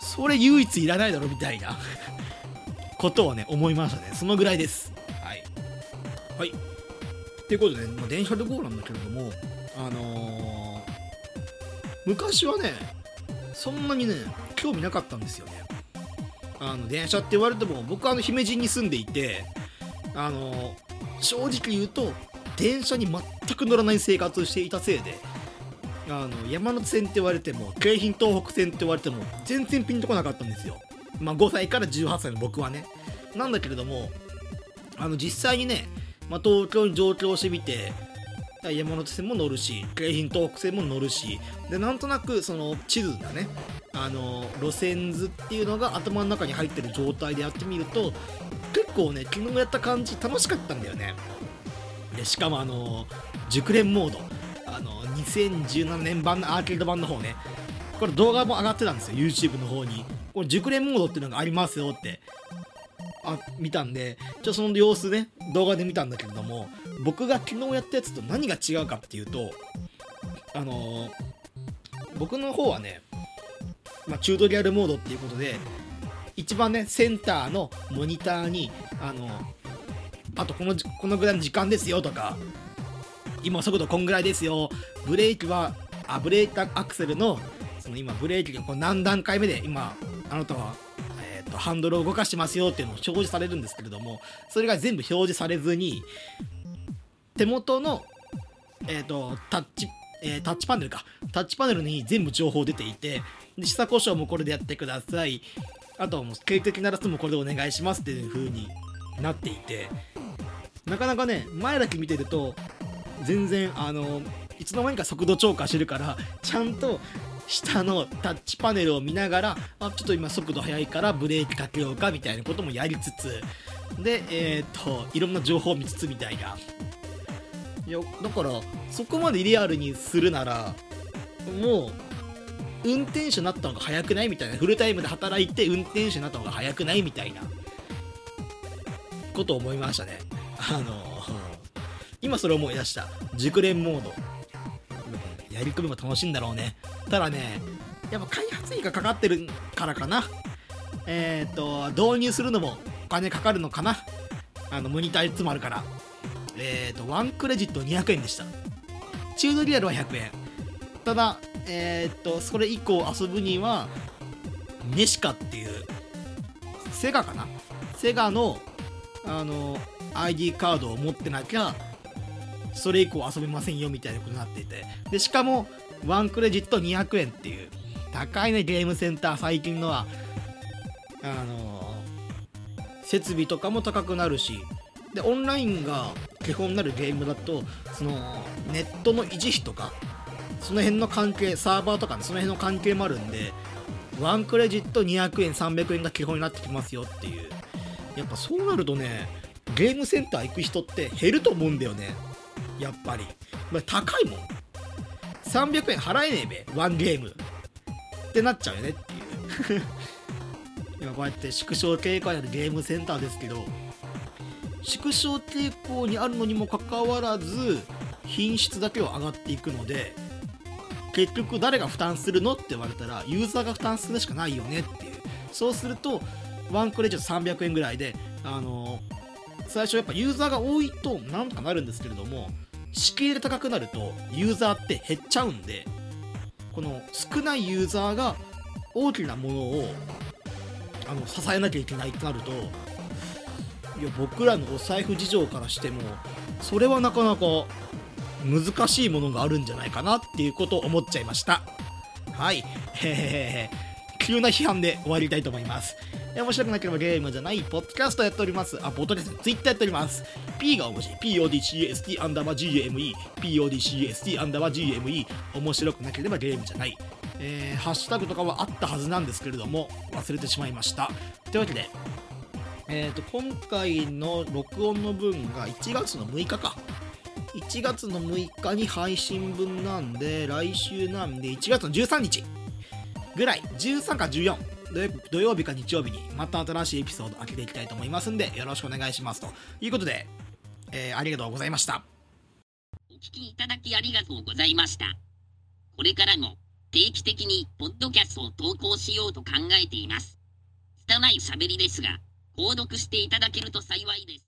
[0.00, 1.78] それ唯一いらないだろみたいな
[2.98, 4.10] ことをね思いましたね。
[4.14, 4.92] そのぐらいです。
[5.22, 5.44] はい。
[6.38, 6.52] はい。
[7.46, 9.30] ということで、まあ、電車で GO なんだけれども
[9.76, 10.92] あのー、
[12.06, 12.72] 昔はね
[13.54, 14.14] そんなにね
[14.56, 15.77] 興味なかったんですよね。
[16.60, 19.44] あの電車って言われても僕はあの姫路に住んでいて
[20.14, 20.74] あの
[21.20, 22.12] 正直言うと
[22.56, 23.22] 電車に全
[23.56, 25.14] く乗らない生活をしていたせいで
[26.08, 30.78] あの山手線って言われても京浜東北線って言われても全然ピンとこなかったんですよ。
[31.20, 32.86] まあ5歳から18歳の僕はね。
[33.36, 34.10] なんだけれども
[34.96, 35.86] あの実際にね、
[36.28, 37.92] まあ、東京に上京してみて
[38.64, 41.38] 山手線も乗るし京浜東北線も乗るし
[41.70, 43.48] でなんとなくその地図がね
[43.92, 48.12] あの路線図っていうのが頭の中に入ってる状態でやってみると
[48.72, 51.14] 結構ね昨日やった感じ楽しかったんだよね。
[52.16, 53.06] でしかもあの
[53.48, 54.20] 熟練モード。
[54.66, 57.34] あの2017年版のアーケード版の方ね。
[57.98, 60.04] これ動画も上がってたんですよ YouTube の方に。
[60.34, 62.20] これ熟練モードっていうのがありますよって。
[63.24, 66.68] あ見たんでちょその様子ね動画で見たんだけれども
[67.04, 69.50] 僕が昨日やったやつと何が違うかっていうと
[70.54, 71.08] あの、
[72.18, 73.00] 僕の方はね、
[74.08, 75.56] まあ、チュートリアルモードっていうことで
[76.36, 79.28] 一番ねセンターのモニターにあの
[80.36, 82.36] あとこのこのぐらいの時間ですよとか
[83.42, 84.68] 今速度こんぐらいですよ。
[85.06, 85.74] ブレーキは
[86.06, 87.38] あブレーキアクセルの
[87.78, 89.96] その今ブレーキがこう何段階目で今
[90.30, 90.74] あなたは、
[91.22, 96.02] えーと、ハンドルを動かしてますよっていうのを表示されるんですけれどもそれが全部表示されずに
[97.36, 98.04] 手元の、
[98.86, 99.88] えーと、タッチ
[100.22, 101.04] えー、タッチパネルか。
[101.32, 103.22] タッチパネルに全部情報出ていて
[103.56, 105.42] で下故障もこれでやってください。
[105.98, 108.68] あとはもう警笛鳴らすもこれでお願いしますっていう風に
[109.20, 109.88] なっていて。
[110.88, 112.54] なかなかね前だけ見てると
[113.24, 114.22] 全然あの
[114.58, 116.98] いつの間にか速度超過してるからちゃんと
[117.46, 123.42] 下のタッチパネルを見ながらあちょっと今速度速いからブレーキかけようかみたいなこともやりつつ。
[124.02, 126.56] でえっ、といろんな情報を見つつみたいな。
[127.88, 128.50] いやだから
[128.90, 130.74] そこまでリアルにするなら
[131.58, 131.92] もう
[132.84, 137.40] 運転手になった方が早くないみたいなフルタイムで働いて運転手になった方が早くないみたいな
[139.32, 140.18] ことを思いましたね。
[140.58, 141.02] あの
[142.20, 143.08] 今それ思い出した。
[143.36, 144.12] 熟練モード。
[145.50, 146.76] やり込みも楽しいんだろうね。
[147.08, 147.60] ただね
[148.10, 150.24] やっぱ開発費がかかってるからかな。
[151.06, 152.76] えっ、ー、と導入するのも
[153.06, 153.96] お金かかるのかな。
[154.70, 155.82] あのモニターいつもあるから。
[156.58, 158.44] えっ、ー、とワンクレジット200円でした。
[159.36, 160.30] チュードリアルは100円
[161.04, 163.88] ただえっ、ー、とそれ以降遊ぶには
[164.94, 165.84] ネシカっていう
[166.92, 167.46] セガかな？
[167.96, 168.58] セガの
[169.24, 169.78] あの
[170.14, 171.74] ID カードを持ってなきゃ
[172.74, 174.84] それ以降遊べませんよみたいなことになっていて。
[175.10, 175.66] でしかも
[176.06, 177.68] ワンクレジット200円っていう
[178.12, 180.06] 高いねゲームセンター最近のは
[181.22, 181.94] あの
[183.02, 184.60] 設備とかも高くなるし
[185.14, 186.12] でオンラインが
[186.44, 188.12] 基本になるゲームだとその
[188.72, 189.92] ネットの維持費とか
[190.60, 193.52] その辺の関係サーバーとか、ね、その辺の関係もあるんで
[194.20, 197.48] ワンクレジット200円300円が基本になってきますよっていう。
[198.16, 199.28] やっぱそうなるとね
[199.76, 202.10] ゲームセンター行く人って減ると思うんだよね。
[202.80, 203.24] やっぱり、
[203.70, 204.40] まあ、高いもん。
[205.44, 207.34] 300円払えねえべワンゲーム。
[208.28, 209.82] ってなっちゃうよねっていう。
[211.00, 213.64] 今こうやって縮小傾向にあるゲームセンターですけど
[214.88, 217.78] 縮小傾向にあるのにもかかわらず
[218.24, 220.14] 品質だけは上がっていくので
[221.12, 225.18] 結局誰が負担するのって言われたらユーザーが負担するしかないよねっていう。
[225.52, 226.20] そうすると
[226.70, 228.14] ワンクレジット300円ぐらいで
[228.44, 229.00] あの
[229.66, 232.48] 最初やっぱユーザーが多いとなんとかなるんですけれども
[232.92, 235.84] 敷居で高くなるとユーザーって減っちゃうんで
[236.72, 238.36] この少ないユーザーが
[238.94, 239.88] 大きなものを
[241.08, 242.52] あの支えなきゃいけないとなると
[244.00, 246.00] いや僕らのお財布事情からしても
[246.60, 247.46] それはなかなか
[248.44, 251.62] 難しいものがあるんじゃないかなっていうことを思っちゃいました
[252.32, 253.70] はいへへへ
[254.20, 255.96] 急な批判で終わりたいと思います
[256.42, 258.78] 面白くなければゲームじゃない、ポッドキャストやっております。
[258.82, 260.22] あ、ポッドキャスト、ツイッターやっております。
[260.58, 261.18] P が面白い。
[261.18, 263.12] PODCST アンダーバー GME。
[263.36, 265.26] PODCST アンダーバー GME。
[265.54, 266.96] 面白くなければゲームじゃない。
[267.40, 271.10] えー、ハッシュタグとかはあったはずなんですけれども、忘れてしまいました。
[271.50, 271.90] というわけで、
[272.90, 276.74] えーと、今回の録音の分が1月の6日か。
[277.54, 282.42] 1月の6日に配信分なんで、来週なんで1月の13日。
[283.36, 284.56] ぐらい、13か14
[285.30, 289.40] 土曜日か日曜日にまた新しいエピソード開けていきたいと思いますんでよろしくお願いします。
[289.42, 289.48] と
[289.82, 290.26] いうことで、
[290.92, 292.02] えー、ありがとうございました。
[293.10, 295.14] お聞きいただきありがとうございました。
[295.94, 296.56] これからも
[296.90, 300.38] 定期的にポッドキャストを投稿しようと考えています。
[301.06, 302.18] 拙い喋りですが
[302.58, 304.44] 購読していただけると幸いです。